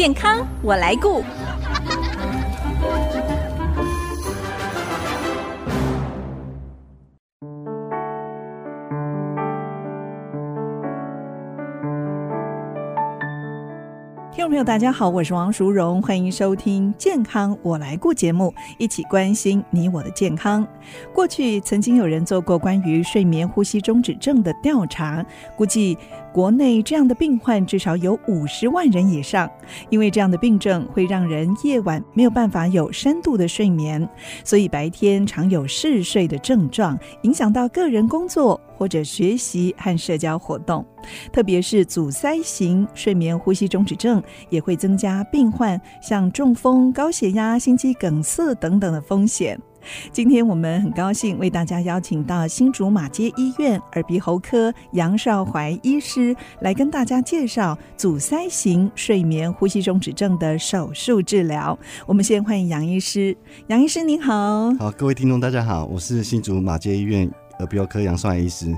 [0.00, 1.22] 健康我来顾。
[14.32, 20.66] 听众朋友，大家好，我是王淑荣，欢迎收听《健康我来顾》节目，一起关心你我的健康。
[21.12, 25.22] 过去曾经有人做过关于睡眠呼吸中止症的调查，
[25.56, 25.98] 估计
[26.32, 29.50] 国内这样的病患至少有五十万人以上。
[29.88, 34.08] 因为这样的病症会让人夜晚没有办法有深度的睡眠，
[34.44, 40.84] 所以白天常有嗜睡的症状，影响到个人工作或者学习和社交活动。
[41.32, 49.58] 特别是阻塞型睡眠呼吸中止症，也会增加病患像中风、高血压、心肌梗塞等等的风险。
[50.12, 61.78] 今天我们很高兴为大家邀请到新竹马街医院耳鼻喉科杨少怀医师来跟大家介绍阻塞型睡眠呼吸中止症的手术治疗。
[62.06, 63.36] 我们先欢迎杨医师，
[63.68, 64.72] 杨医师您好。
[64.78, 67.30] 好，各位听众大家好，我是新竹马街医院。
[67.60, 68.74] 耳鼻喉科杨绍怀医师，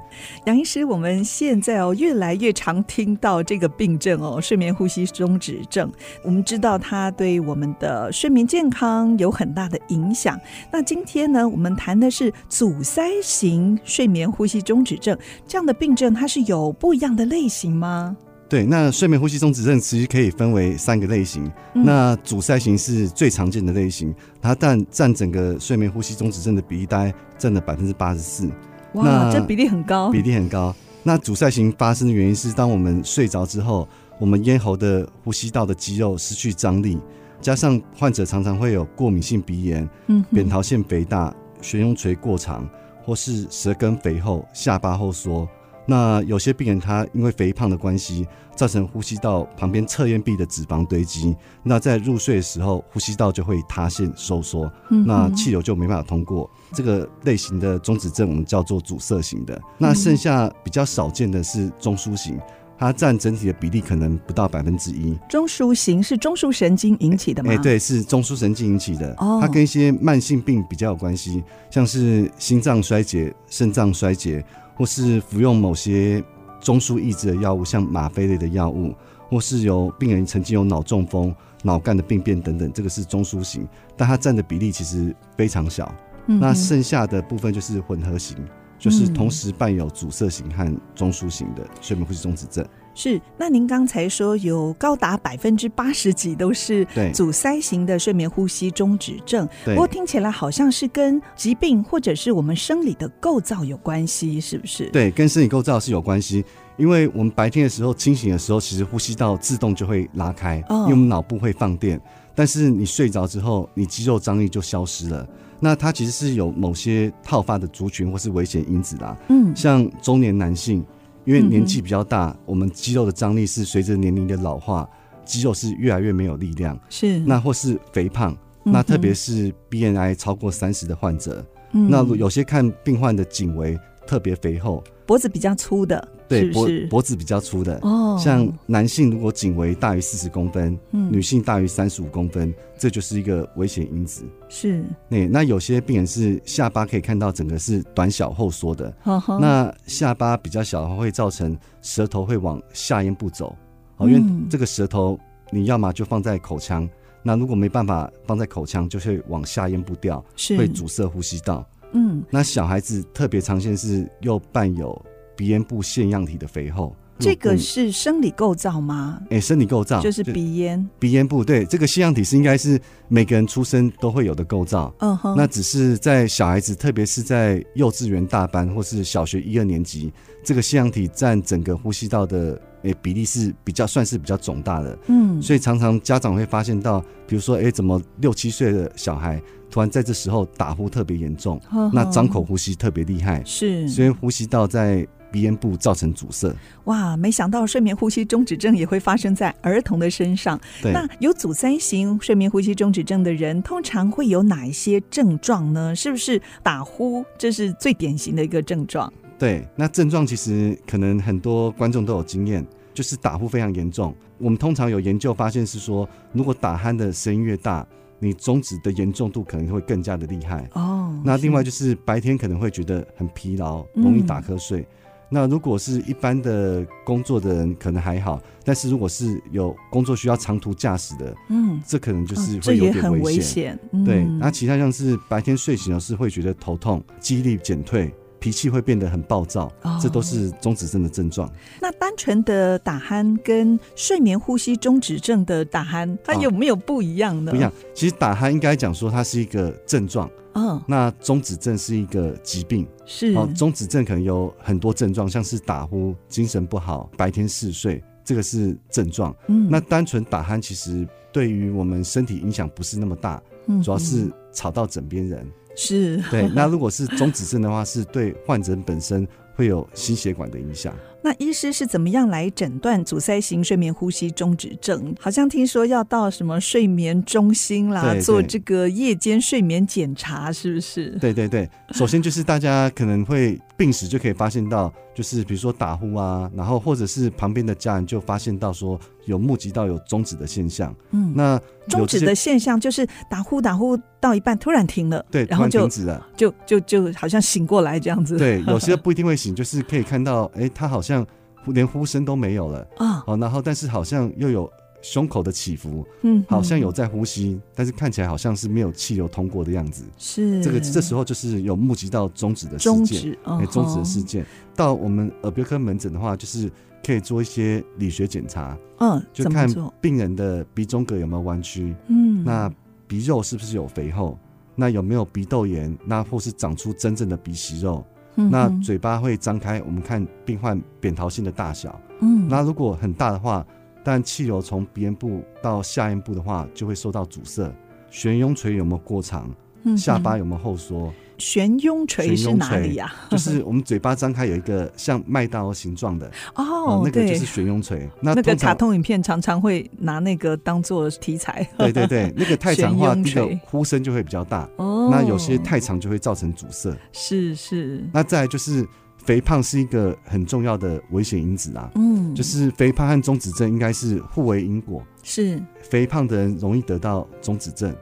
[0.46, 5.90] 杨医师，我们现在哦越来越常听到这个病症哦，睡眠呼吸中止症。
[6.24, 10.38] 我们知道它对我们的睡眠健康有很大的影响。
[10.72, 18.16] 那今天呢，我们谈的是阻塞型睡眠呼吸中止症这样的病症，它是有不一样的类型吗？
[18.48, 21.50] 对，那睡眠呼吸中止症其实可以分为三个类型。
[21.74, 28.50] 嗯、那阻塞型是最常见的类型，它但占整个睡眠呼吸中止症的比例大概占了百分之八十四。
[28.94, 30.74] 哇，那这比例很高，比例很高。
[31.02, 36.98] 那阻塞型发生的原因是，当我们睡着之后，我们咽喉的呼吸道的肌肉失去张力，
[37.40, 42.68] 加上患者常常会有过敏性鼻炎、嗯，扁桃腺肥大、悬雍垂过长，
[43.04, 45.48] 或是舌根肥厚、下巴后缩。
[45.86, 54.70] 那有些病人他因为肥胖的关系，造成呼吸道旁边侧咽壁的脂肪堆积，那在入睡的时候，呼吸道就会塌陷收缩，
[55.06, 56.48] 那气流就没办法通过。
[56.72, 59.60] 这个类型的中止症我们叫做阻塞型的。
[59.76, 62.38] 那剩下比较少见的是中枢型，
[62.78, 65.18] 它占整体的比例可能不到百分之一。
[65.28, 67.52] 中枢型是中枢神经引起的吗？
[67.52, 69.12] 哎，对，是中枢神经引起的。
[69.18, 74.44] 哦它跟一些慢性病比较有关系，像是心脏衰竭、肾脏衰竭。
[74.74, 76.22] 或是服用某些
[76.60, 78.94] 中枢抑制的药物，像吗啡类的药物，
[79.28, 83.66] 或是有病人曾经有脑中风、脑干的病变等等，这个是中枢型，
[83.96, 85.92] 但它占的比例其实非常小。
[86.26, 88.36] 嗯、那剩下的部分就是混合型，
[88.78, 92.64] 就是同时伴有阻塞型和中枢型的睡眠呼吸中止症。
[92.94, 104.90] 是，那您刚才说有高达百分之八十几都是阻塞型的睡眠呼吸中止症，不过听起来好像是跟疾病或者是我们生理的构造有关系，是不是？
[104.90, 106.44] 对，跟生理构造是有关系，
[106.76, 112.00] 因为我们白天的时候清醒的时候，其实呼吸道自动就会拉开，哦、因为我们脑部会放电，
[112.34, 115.26] 但是你睡着之后，你肌肉张力就消失了，
[115.60, 120.84] 那它其实是有某些套发的族群或是危险因子啦，嗯，像中年男性。
[121.24, 124.88] 因为年纪比较大，嗯，我们肌肉的张力是随着年龄的老化，
[125.24, 126.78] 肌肉是越来越没有力量。
[126.88, 134.82] 是，那或是肥胖，嗯，那特别是 BNI 超过三十的患者，嗯，那有些看病患的颈围特别肥厚。
[135.04, 137.78] 脖子比较粗的，对，脖脖子比较粗的。
[137.82, 138.16] 哦。
[138.18, 144.24] 像男性如果颈围大于四十公分，嗯，女性大于三十五公分，这就是一个危险因子。
[144.48, 148.94] 是，那那有些病人是下巴可以看到整个是短小后缩的，
[149.40, 153.54] 那下巴比较小的话，会造成舌头会往下咽部走，
[153.98, 155.18] 哦，因为这个舌头
[155.50, 156.88] 你要么就放在口腔，
[157.22, 160.24] 那如果没办法放在口腔，就会往下咽部掉，
[160.56, 161.66] 会阻塞呼吸道。
[161.92, 165.00] 嗯，那小孩子特别常见是又伴有
[165.36, 169.18] 鼻咽部腺样体的肥厚，这个是生理构造吗？
[169.24, 170.00] 哎、欸，生理构造。
[170.00, 174.92] 就是鼻咽，鼻咽部对这个腺样体是应该是每个人出生都会有的构造。
[174.98, 180.12] 嗯哼，那只是在小孩子，特别是在幼稚园大班或是小学一二年级，
[180.44, 182.60] 这个腺样体占整个呼吸道的。
[182.82, 186.98] 诶、欸，比例是比较算是比较肿大的，嗯，所以常常家长会发现到，
[187.28, 189.40] 比如说，哎、欸，怎么六七岁的小孩
[189.70, 196.54] 突然在这时候打呼特别严重，呵呵，那张口呼吸特别厉害，是，所以呼吸道在鼻咽部造成阻塞。
[196.84, 200.60] 哇，没想到睡眠呼吸中止症也会发生在儿童的身上。
[200.84, 205.96] 那有阻塞型睡眠呼吸中止症的人，通常会有哪一些症状呢？
[205.96, 207.24] 是不是打呼？
[207.38, 209.10] 这是最典型的一个症状。
[209.38, 214.14] 对，那症状其实可能很多观众都有经验，就是打呼非常严重。
[214.38, 217.86] 我们通常有研究发现是说，如果打鼾的声音越大，
[218.20, 220.68] 你中止的严重度可能会更加的厉害。
[220.74, 224.80] 哦，那另外就是白天可能会觉得很疲劳，容易打瞌睡。
[224.80, 224.86] 嗯
[225.34, 233.78] 那如果是一般的工作的人，可能还好；但是如果是有工作需要长途驾驶的，嗯，这可能就是会有点危险。
[233.92, 241.50] 嗯、对，那其他像是白天睡醒的是会觉得头痛、记忆力减退、脾气会变得很暴躁，哦、这都是中止症的症状。
[241.80, 247.52] 那单纯的打鼾跟睡眠呼吸中止症的打鼾，它有没有不一样呢？
[247.52, 247.72] 不一样。
[247.94, 250.30] 其实打鼾应该讲说它是一个症状。
[250.54, 253.48] 嗯，那中止症是一个疾病，是哦。
[253.56, 259.34] 中止症可能有很多症状，像是打呼、精神不好、白天嗜睡，这个是症状。
[259.48, 263.42] 嗯，那单纯打鼾其实对于我们身体影响不是那么大，
[263.82, 265.46] 主要是吵到枕边人。
[265.74, 266.48] 是对。
[266.54, 270.94] 那如果是中止症的话，是对患者本身会有心血管的影响。
[271.22, 275.14] 那医师是怎么样来诊断阻塞型睡眠呼吸中止症？
[275.20, 281.10] 好像听说要到什么睡眠中心啦，对对做这个夜间睡眠检查，是不是？
[281.20, 290.92] 对对对，首先就是大家可能会病史就可以发现到，就是比如说打呼啊，然后或者是旁边的家人就发现到说有目击到有中止的现象。
[291.12, 298.36] 嗯，那中止的现象就是打呼打呼到一半突然停了，对，然后就停止了，就就就好像醒过来这样子。
[298.36, 301.11] 对，有些不一定会醒，就是可以看到，哎，他好像。
[301.12, 301.26] 像
[301.66, 304.70] 连呼声都没有了啊，哦，然后但是好像又有
[305.02, 310.62] 胸口的起伏，嗯，好像有在呼吸，但是看起来好像是没有气流通过的样子，是。
[310.62, 314.46] 这个这时候就是有目击到中止的事件，哎，中止的事件。
[314.74, 316.70] 到我们耳鼻科门诊的话，就是
[317.04, 319.68] 可以做一些理学检查，嗯，就看
[320.00, 322.72] 病人的鼻中隔有没有弯曲，嗯，那
[323.06, 324.38] 鼻肉是不是有肥厚，
[324.74, 328.04] 那有没有鼻窦炎，那或是长出真正的鼻息肉。
[328.34, 332.00] 那嘴巴会张开，我们看病患扁桃腺的大小。
[332.20, 333.66] 嗯，那如果很大的话，
[334.02, 337.70] 但气流从鼻咽部到下咽部的话，就会受到阻塞。
[338.10, 339.50] 悬雍垂有没有过长？
[339.96, 341.12] 下巴有没有后缩？
[341.38, 343.12] 悬雍垂是哪里呀？
[343.28, 348.08] 就是我们嘴巴张开有一个像麦当劳形状的 哦，那个就是悬雍垂。
[348.20, 351.68] 那那个卡通影片常常会拿那个当做题材。
[351.76, 354.68] 对对对， 那个太长的话，那个呼声就会比较大。
[354.76, 356.96] 哦，那有些太长就会造成阻塞。
[357.10, 358.04] 是是。
[358.12, 358.86] 那再来就是
[359.16, 361.90] 肥胖是一个很重要的危险因子啊。
[361.96, 365.02] 嗯，就是肥胖和中止症应该是互为因果。
[365.24, 367.92] 是，肥胖的人容易得到中止症。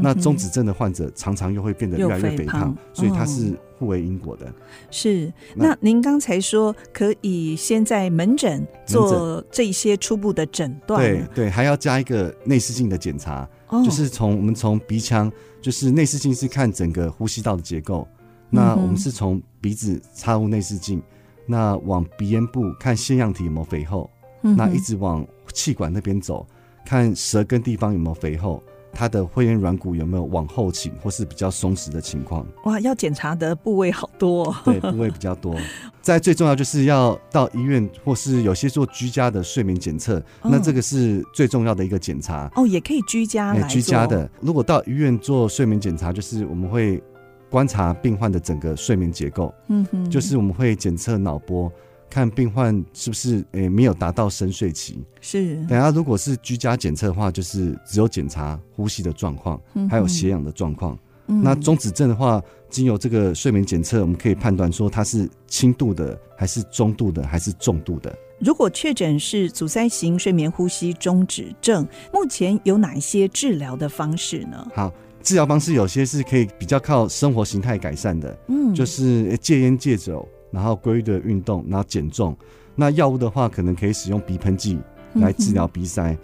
[0.00, 4.46] 那中止症的患者常常又会变得越来越肥胖，所以它是互为因果的。
[4.90, 5.32] 是。
[5.54, 13.48] 那您刚才说可以先在门诊做这些初步的诊断，对对，还要加一个内视镜的检查，
[13.84, 15.30] 就是从我们从鼻腔，
[15.60, 18.06] 就是内视镜是看整个呼吸道的结构，
[18.48, 21.02] 那我们是从鼻子插入内视镜，
[21.46, 24.08] 那往鼻咽部看腺样体有没有肥厚，
[24.40, 26.46] 那一直往气管那边走，
[26.84, 28.62] 看舌根地方有没有肥厚。
[28.92, 32.46] 他的会厌软骨有没有往后倾或是比较松弛的情况？
[32.64, 34.56] 哇，要检查的部位好多哦。
[34.64, 35.56] 对，部位比较多。
[36.02, 42.50] 在最重要就是要到医院，或是有些做居家的睡眠检测，哦、那这个是最重要的一个检查。
[42.56, 43.54] 哦，也可以居家。
[43.68, 47.02] 居家的，如果到医院做睡眠检查，就是我们会
[47.48, 49.54] 观察病患的整个睡眠结构。
[49.68, 51.72] 嗯哼，就是我们会检测脑波。
[52.12, 55.56] 看病患是不是诶、欸、没有达到深睡期，是。
[55.66, 60.98] 等下如果是居家检测的话，就是只有检查呼吸的状况，还有血氧的状况。
[61.28, 68.14] 嗯、那中止症的话，经由这个睡眠检测，我们可以判断说它是轻度的，还是中度的，还是重度的。
[68.38, 74.66] 如果确诊是阻塞型睡眠呼吸中止症，目前有哪一些治疗的方式呢？
[74.74, 74.92] 好，
[75.22, 80.28] 治疗方式有些是可以比较靠生活形态改善的，嗯，就是戒烟戒酒。
[80.52, 82.36] 然后规律的运动，然后减重。
[82.76, 84.78] 那药物的话，可能可以使用鼻喷剂
[85.14, 86.12] 来治疗鼻塞。
[86.12, 86.18] 嗯、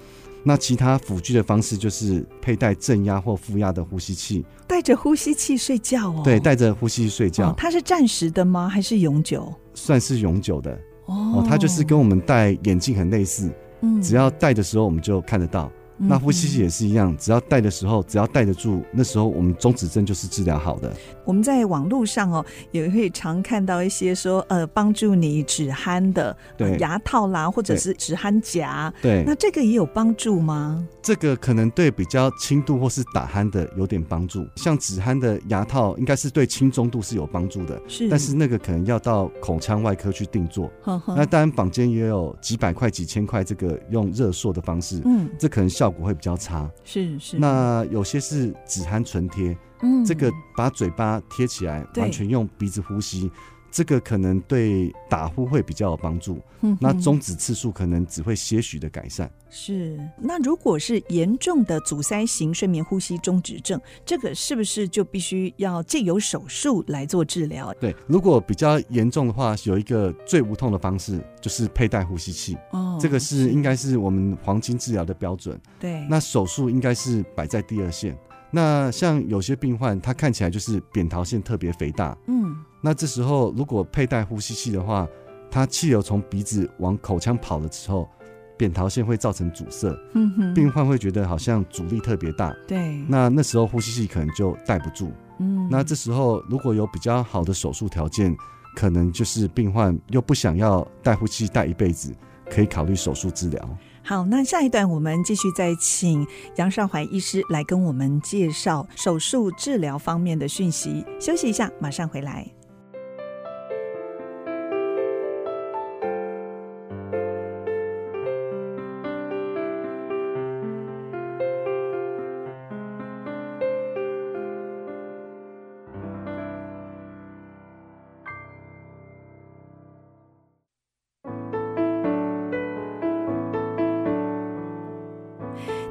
[0.44, 6.20] 那其他辅具的方式就是佩戴正压或负压的呼吸器，带着呼吸器睡觉哦。
[6.22, 7.48] 对，带着呼吸器睡觉。
[7.48, 8.68] 哦、它是暂时的吗？
[8.68, 9.52] 还是永久？
[9.74, 11.44] 算是永久的哦。
[11.48, 15.70] 它就是跟我们戴眼镜很类似，嗯，只要戴的时候我们就看得到。
[15.98, 20.92] 那呼吸器也是一样，只要戴的时候，只要戴得住，那时候我们中止症就是治疗好的。
[21.24, 30.86] 我们在网络上哦，也会常看到一些说，呃，帮助你止鼾的，对，牙套啦，或者是止鼾夹，对，那这个也有帮助吗？
[31.02, 40.70] 这个可能对比较轻度或是打鼾的有点帮助，像止鼾的牙套，应该是对轻中度是有帮助的，是，但是那个可能要到口腔外科去定做。
[40.82, 46.70] 呵呵，那当然坊间也有几百块、几千块，这个用热缩的方式，嗯，这可能效果会比较差。
[46.84, 53.30] 是是，那有些是止鼾唇贴，嗯，这个把嘴巴贴起来，完全用鼻子呼吸，
[53.70, 56.40] 这个可能对打呼会比较有帮助。
[56.60, 59.30] 嗯，那终止次数可能只会些许的改善。
[59.48, 67.72] 是，那如果是严重的阻塞型睡眠呼吸中止症，这个是不是就必须要借由手术来做治疗？
[67.74, 72.58] 对，如果比较严重的话，有一个最无痛的方式就是佩戴呼吸器。
[72.72, 75.58] 哦，这个是应该是我们黄金治疗的标准。
[75.78, 78.18] 对，那手术应该是摆在第二线。
[78.50, 82.16] 那像有些病患，他看起来就是扁桃腺特别肥大。
[82.26, 85.06] 嗯，那这时候如果佩戴呼吸器的话，
[85.50, 88.08] 它气流从鼻子往口腔跑的时候。
[88.56, 98.36] 扁桃腺会造成阻塞，嗯哼，病患会觉得好像阻力特别大，对，那那时候呼吸器可能就戴不住，嗯，那这时候如果有比较好的手术条件，
[98.74, 102.12] 可能就是病患又不想要戴呼吸器戴一辈子，
[102.50, 103.78] 可以考虑手术治疗。
[104.02, 111.06] 好，那下一段我们继续再请杨少怀医师来跟我们介绍手术治疗方面的讯息。
[111.20, 112.57] 休息一下，马上回来。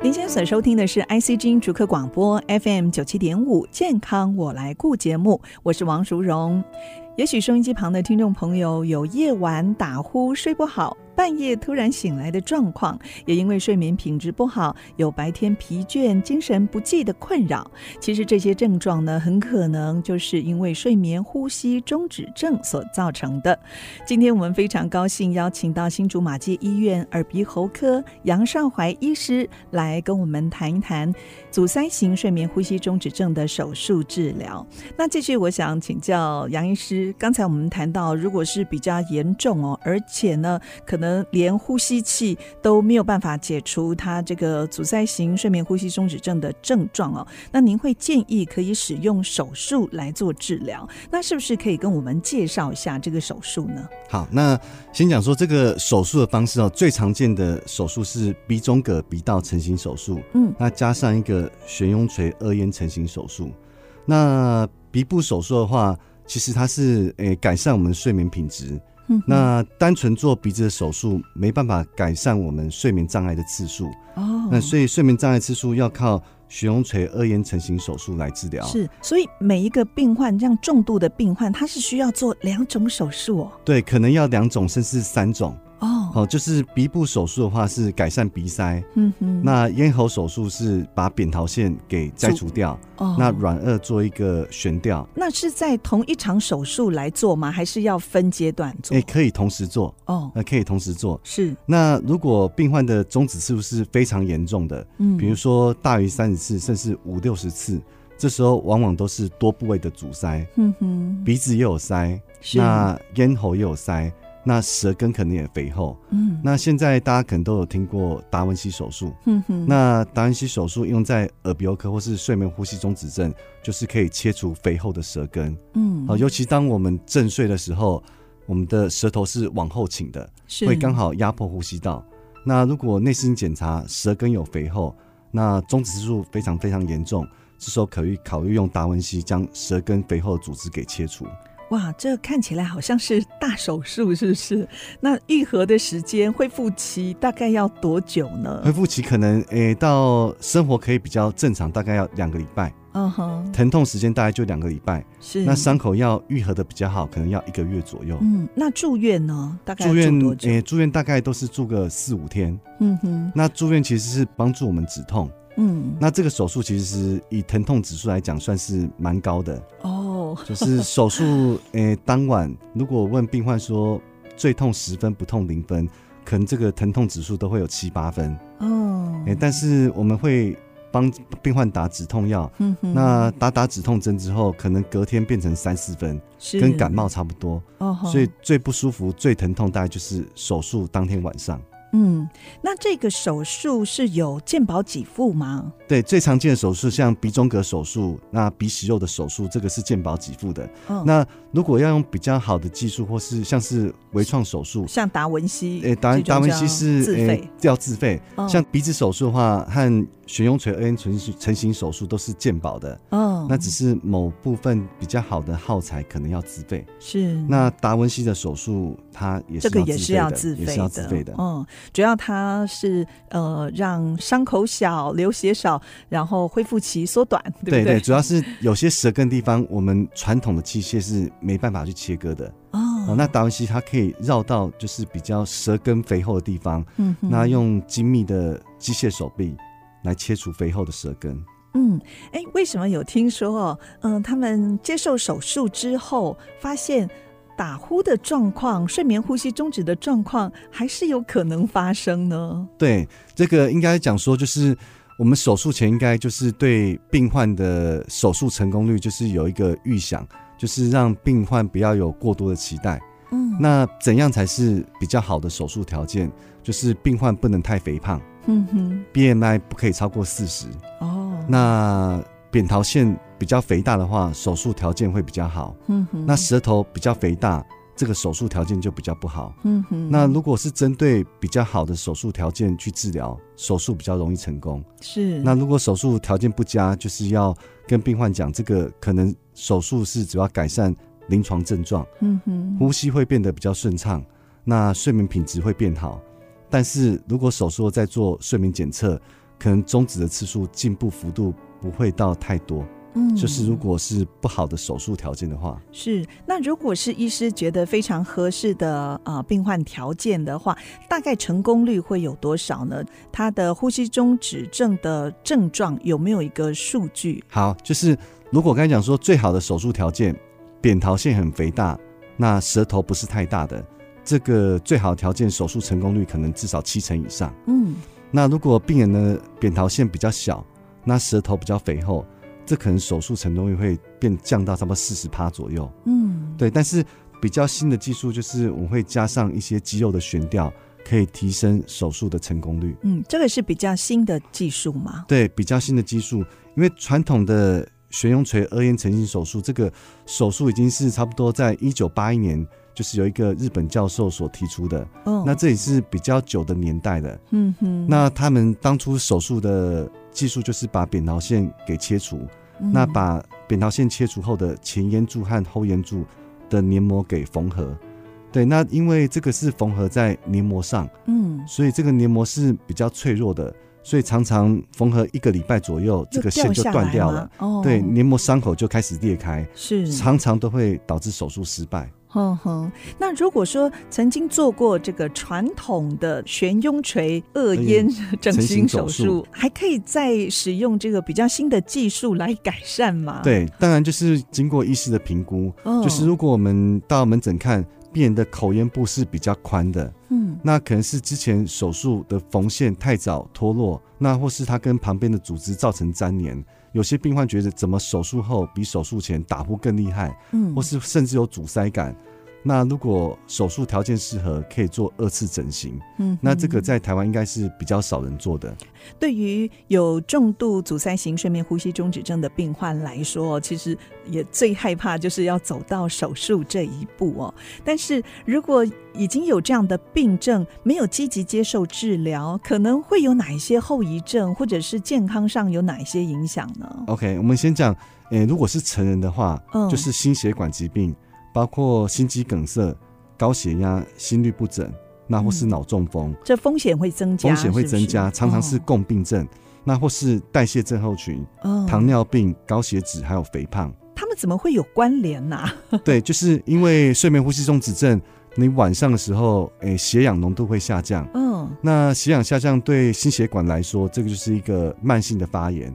[0.04, 6.64] 您现在所收听的是 ICG 逐客广播 FM 九七点五健康我来顾节目，我是王淑荣。
[7.18, 17.70] 也许收音机旁的听众朋友有夜晚打呼睡不好，半夜突然醒来的状况，也因为睡眠品质不好，有白天疲倦、精神不济的困扰。
[18.00, 23.60] 其实这些症状呢，很可能就是因为睡眠呼吸中止症所造成的。
[24.06, 31.12] 今天我们非常高兴邀请到新竹马街医院耳鼻喉科杨绍怀医师来跟我们谈一谈
[31.50, 34.64] 阻塞型睡眠呼吸中止症的手术治疗。
[34.96, 50.88] 那继续，我想请教杨医师，刚才我们谈到，如果是比较严重哦，而且呢，可能连呼吸器都没有办法解除他这个阻塞型睡眠呼吸中止症的症状哦，那您会建议可以使用手术来做治疗？
[51.12, 53.88] 那是不是可以跟我们介绍一下这个手术呢？
[54.10, 54.60] 好，那
[54.92, 63.52] 先讲说这个手术的方式哦，最常见的手术是鼻中隔鼻道成型手术，嗯，那加上一个悬雍垂顎咽成型手术。
[64.06, 68.80] 那鼻部手术的话，其实它是诶、欸、改善我们睡眠品质。
[69.26, 78.66] 那单纯做鼻子的手术没办法改善我们睡眠障碍的次数哦，那所以睡眠障碍次数要靠悬雍垂二咽成型手术来治疗。
[78.66, 83.52] 是，所以每一个病患这样重度的病患，他是需要做两种手术哦。
[83.64, 85.56] 对，可能要两种甚至三种。
[86.18, 95.08] 哦，就是鼻部手术的话是改善鼻塞，嗯哼，那咽喉手术是把扁桃腺给摘除掉，哦，那软腭做一个悬吊。
[95.14, 97.52] 那是在同一场手术来做吗？
[97.52, 98.98] 还是要分阶段做？
[98.98, 101.22] 哎、欸，可以同时做，哦，那可以同时做。
[101.24, 107.80] 是，那如果病患的中止次数是非常严重的，嗯，比如说大于三十次，甚至五六十次，
[108.18, 112.20] 这时候往往都是多部位的阻塞，嗯哼，鼻子也有塞，
[112.56, 114.12] 那咽喉也有塞。
[114.48, 128.02] 那舌根肯定也肥厚，嗯，那现在大家可能都有听过达文西手术，嗯哼，那达文西手术用在耳鼻喉科或是睡眠呼吸中止症，就是可以切除肥厚的舌根，嗯，好尤其当我们正睡的时候，
[128.46, 130.66] 我们的舌头是往后倾的，是。
[130.66, 132.02] 会刚好压迫呼吸道。
[132.46, 134.96] 那如果内视镜检查舌根有肥厚，
[135.30, 137.28] 那中止次数非常非常严重，
[137.58, 141.26] 这时候可以考虑用达文西将舌根肥厚的组织给切除。
[141.70, 144.68] 哇，这看起来好像是大手术，是不是？
[145.02, 148.62] 那愈合的时间、恢复期大概要多久呢？
[148.64, 152.74] 恢复期可能诶、欸，到生活可以比较正常，大概要两个礼拜。
[152.94, 155.06] 嗯哼，疼痛时间大概就两个礼拜。
[155.20, 158.18] 是，那伤口要愈合的比较好，可能要一个月左右。
[158.22, 159.60] 嗯，那住院呢？
[159.64, 162.58] 大概住院诶、欸，住院大概都是住个四五天。
[162.80, 165.30] 嗯哼，那住院其实是帮助我们止痛。
[165.60, 169.97] 嗯，那这个手术其实是以疼痛指数来讲，算是蛮高的哦。
[170.46, 174.02] 就是手术，诶、欸，当晚如果问病患说
[174.36, 175.88] 最痛十分，不痛零分，
[176.24, 179.22] 可能这个疼痛指数都会有七八分哦。
[179.26, 180.58] 诶、欸，但是我们会
[180.92, 187.98] 帮病患打止痛药，那打打止痛针之后，可能隔天变成三四分，是跟感冒差不多哦。
[188.06, 191.62] 所以最不舒服、最疼痛大概就是手术当天晚上。
[191.98, 192.30] 嗯，
[192.62, 195.74] 那这个手术是有健保给付吗？
[195.88, 200.70] 对，最常见的手术像鼻中隔手术，那鼻息肉的手术，这个是健保给付的。
[200.90, 208.22] 嗯，那如果要用比较好的技术，或是像是微创手术，像达文西，诶，达达文西是自费，要自费。
[208.36, 211.18] 嗯，像鼻子手术的话，和悬雍垂二咽成
[211.56, 213.00] 型手术都是健保的。
[213.12, 216.86] 嗯，那只是某部分比较好的耗材可能要自费。
[217.00, 221.34] 是，那达文西的手术，它也是这个也是要自费的，也是要自费的。
[221.38, 227.84] 嗯，主要它是呃让伤口小、流血少，然后恢复期缩短，对不对？
[227.84, 232.48] 对对，主要是有些舌根地方，我们传统的器械是没办法去切割的。
[232.72, 232.80] 哦，
[233.10, 239.56] 哦，那达文西它可以绕到就是比较舌根肥厚的地方，嗯哼，那用精密的机械手臂
[240.04, 241.42] 来切除肥厚的舌根。
[241.74, 242.00] 嗯，
[242.32, 243.80] 哎，为什么有听说哦？
[244.02, 247.08] 嗯、呃，他们接受手术之后发现
[247.58, 252.68] 打呼的状况、睡眠呼吸中止的状况还是有可能发生呢？
[252.78, 254.78] 对，这个应该讲说就是。
[255.20, 260.24] 我们手术前应该就是对病患的手术成功率就是有一个预想，
[260.60, 263.02] 就是让病患不要有过多的期待。
[263.32, 266.32] 嗯，那怎样才是比较好的手术条件？
[266.62, 268.22] 就是病患不能太肥胖。
[268.46, 270.68] 嗯哼，BMI 不可以超过四十。
[271.00, 275.76] 哦，那扁桃腺比较肥大的话，手术条件会比较好。
[275.88, 277.66] 嗯哼，那舌头比较肥大。
[277.96, 279.52] 这个手术条件就比较不好。
[279.64, 280.12] 嗯哼。
[280.12, 284.84] 那如果是针对比较好的手术条件去治疗，手术比较容易成功。
[285.02, 285.40] 是。
[285.40, 290.96] 那如果手术条件不佳，就是要跟病患讲，这个可能手术是主要改善
[291.30, 292.06] 临床症状。
[292.20, 292.78] 嗯哼。
[292.80, 294.24] 呼吸会变得比较顺畅，
[294.64, 296.22] 那睡眠品质会变好。
[296.70, 299.20] 但是如果手术后再做睡眠检测，
[299.58, 301.52] 可能终止的次数进步幅度
[301.82, 302.86] 不会到太多。
[303.18, 306.24] 嗯，就是如果是不好的手术条件的话，是。
[306.46, 310.78] 那如果是医师觉得非常合适的呃病患条件的话，
[311.10, 313.04] 大概成功率会有多少呢？
[313.32, 317.44] 他的呼吸中止症的症状有没有一个数据？
[317.50, 318.16] 好，就是
[318.52, 320.40] 如果刚才讲说最好的手术条件，
[320.80, 321.98] 扁桃腺很肥大，
[322.36, 323.84] 那舌头不是太大的，
[324.24, 327.52] 这个最好的条件，手术成功率可能至少七成以上。
[327.66, 327.96] 嗯，
[328.30, 330.64] 那如果病人的扁桃腺比较小，
[331.04, 332.24] 那舌头比较肥厚。
[332.68, 335.90] 这可能手术成功率会变降到差不多四十趴左右。
[336.06, 336.70] 嗯，对。
[336.70, 337.04] 但是
[337.42, 340.72] 比较新的技术就是我们会加上一些肌肉的悬吊，
[341.06, 342.96] 可以提升手术的成功率。
[343.04, 345.24] 嗯，这个是比较新的技术吗？
[345.30, 346.44] 对，比较新的技术。
[346.76, 349.92] 因为传统的悬雍垂二咽成型手术，这个
[350.26, 355.08] 手术已经是差不多在一九八一年，就是有一个日本教授所提出的。
[355.24, 357.40] 哦，那这也是比较久的年代的。
[357.52, 358.08] 嗯哼。
[358.08, 362.40] 那他们当初手术的技术就是把扁桃腺给切除。
[362.80, 366.24] 那把扁桃腺切除后的前咽柱和后咽柱
[366.70, 367.98] 的黏膜给缝合，
[368.52, 373.74] 对，那因为这个是缝合在黏膜上，嗯，所以这个黏膜是比较脆弱的，
[374.04, 382.08] 所以常常缝合一个礼拜左右，这个线就断掉了，哦，对，黏膜伤口就开始裂开，是，常常都会导致手术失败。
[382.38, 388.08] 哼哼，那如果说曾经做过这个传统的悬雍垂二咽
[388.40, 393.42] 整形手术，还可以再使用这个比较新的技术来改善吗？
[393.44, 406.66] 对，当然就是经过医师的评估，哦、就是如果我们到门诊看病人的口咽部是比较宽的，嗯，那可能是之前手术的缝线太早脱落，那或是他跟旁边的组织造成粘连。
[406.94, 412.16] 有些病患觉得怎么手术后比手术前打呼更厉害，嗯，或是甚至有阻塞感。
[412.68, 415.98] 那如果手术条件适合，可以做二次整形。
[416.18, 418.76] 嗯，那这个在台湾应该是比较少人做的。
[419.18, 423.98] 对于有重度阻塞型睡眠呼吸中止症的病患来说，其实
[424.30, 427.54] 也最害怕就是要走到手术这一步哦。
[427.86, 437.96] 但是如果已经有这样的病症，没有积极接受治疗，可能会有哪一些后遗症，或者是健康上有哪一些影响呢？OK，我们先讲，
[438.32, 441.16] 诶，如果是成人的话，嗯，就是心血管疾病。
[441.58, 442.96] 包括心肌梗塞、
[443.36, 444.88] 高血压、心律不整，
[445.26, 449.48] 那或是脑中风，这风险会增加，风险会增加，常常是共病症。
[449.84, 451.44] 那或是代谢症候群、
[451.88, 455.58] 糖尿病、高血脂，还有肥胖，他们怎么会有关联呢？
[456.06, 458.22] 对，就是因为睡眠呼吸中止症，
[458.54, 461.28] 你晚上的时候，诶，血氧浓度会下降。
[461.34, 465.92] 嗯，那血氧下降对心血管来说，这个就是一个慢性的发炎。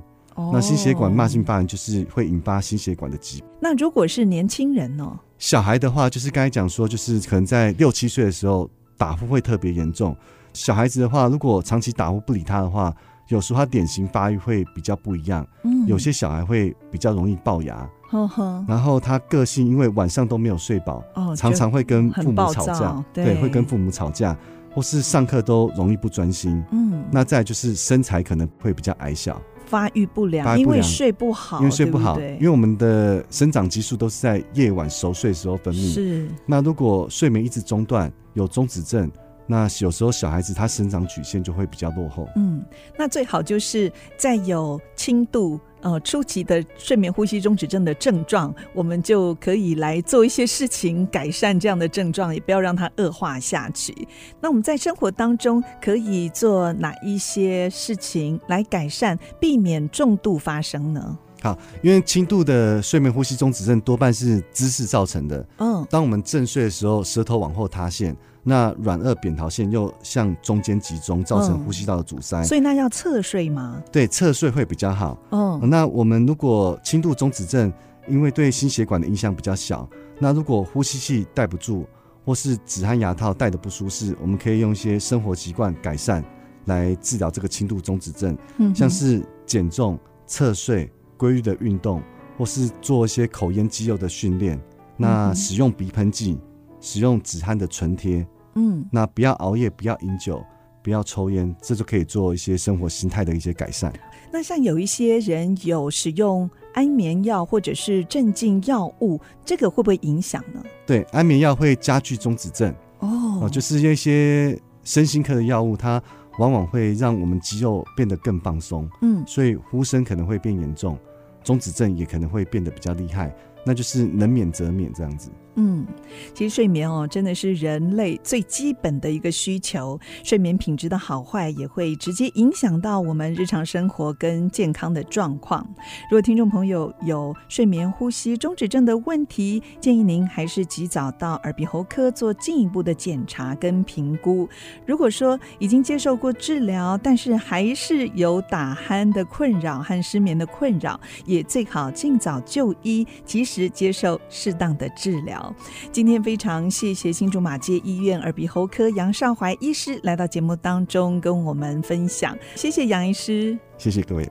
[0.51, 3.49] 那心血管慢性发炎就是会引发心血管的疾病。
[3.61, 5.21] 那如果是年轻人呢？
[5.43, 10.17] 小孩的话，就是刚才讲说，就是可能在六七岁的时候打呼会特别严重。
[10.53, 12.95] 小孩子的话，如果长期打呼不理他的话，
[13.27, 15.45] 有时候他典型发育会比较不一样。
[15.65, 17.91] 嗯，有些小孩会比较容易龅牙。
[18.09, 18.65] 呵呵。
[18.69, 23.05] 然后他个性因为晚上都没有睡饱，哦，常常会跟父母吵架。
[23.13, 24.39] 对，会跟父母吵架。
[24.75, 26.65] 或是上课都容易不专心。
[26.71, 29.43] 嗯，那再就是身材可能会比较矮小。
[29.73, 35.95] 发育不良，因为睡不好，因为睡不好，对对，因为我们的生长激素都是在夜晚熟睡的时候分泌。
[35.95, 39.11] 是，那如果睡眠一直中断，有中止症，
[39.47, 42.29] 那有时候小孩子他生长曲线就会比较落后。
[42.37, 42.63] 嗯，
[42.99, 45.59] 那最好就是在有轻度。
[45.83, 53.93] 呃，初期的睡眠呼吸中止症的症状，我们就可以来做一些事情改善这样的症状，也不要让它恶化下去。
[54.41, 61.19] 那我们在生活当中可以做哪一些事情来改善，避免重度发生呢？
[61.43, 65.45] 好，因为轻度的睡眠呼吸中止症多半是姿势造成的。
[65.59, 68.17] 嗯，当我们正睡的时候，舌头往后塌陷。
[68.45, 72.41] 那软腭扁桃腺又向中间集中，造成呼吸道的阻塞。
[72.41, 73.81] 嗯，所以那要侧睡吗？
[73.93, 75.17] 对，侧睡会比较好。
[75.31, 77.73] 嗯，那我们如果轻度中止症，
[78.09, 81.87] 因为对心血管的影响比较小，那如果呼吸器戴不住，
[82.25, 86.25] 或是止鼾牙套戴的不舒适，我们可以用一些生活习惯改善
[86.65, 88.37] 来治疗这个轻度中止症。
[88.59, 92.03] 嗯，像是减重、侧睡、规律的运动，
[92.37, 94.61] 或是做一些口咽肌肉的训练。
[94.97, 96.39] 那使用鼻喷剂。
[96.83, 100.45] 使用止鼾的唇贴，嗯，那不要熬夜，不要饮酒，
[100.83, 103.91] 不要抽烟，这就可以做一些生活心态的一些改善。
[104.33, 110.61] 那像有一些人有使用安眠药或者是镇静药物，这个会不会影响呢？
[110.85, 112.75] 对，安眠药会加剧中止症。
[112.99, 116.03] 哦，就是一些身心科的药物，它
[116.39, 120.99] 往往会让我们肌肉变得更放松，嗯，所以呼声可能会变严重，
[121.45, 123.33] 中止症也可能会变得比较厉害，
[123.65, 125.31] 那就是能免则免这样子。
[125.55, 125.87] 嗯，
[126.33, 130.01] 其实睡眠哦，真的是人类最基本的一个需求。
[130.25, 135.63] 睡眠品质的好坏，也会直接影响到我们日常生活跟健康的状况。
[136.11, 144.49] 如果听众朋友有睡眠呼吸中止症的问题，建议您还是及早到耳鼻喉科做进一步的检查跟评估。
[144.87, 155.42] 如果说已经接受过治疗，但是还是有打鼾的困扰和失眠的困扰，也最好尽早就医，及时接受适当的治疗。
[155.91, 164.31] 今天非常谢谢新竹马街医院耳鼻喉科杨少怀医师来到节目当中跟我们分享，谢谢杨医师，谢谢各位。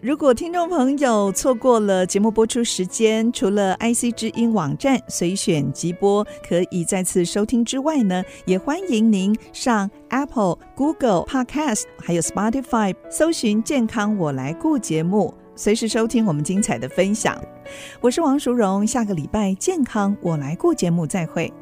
[0.00, 15.34] 如果听众朋友错过了节目播出时间，除了 IC 之音网站随选即播可以再次收听之外呢，也欢迎您上 Apple、Google Podcast 还有 Spotify 搜寻“健康我来顾”节目。
[15.56, 17.34] 随时收听我们精彩的分享，
[18.00, 21.52] 我是王淑荣，下个礼拜健康我来过节目再会。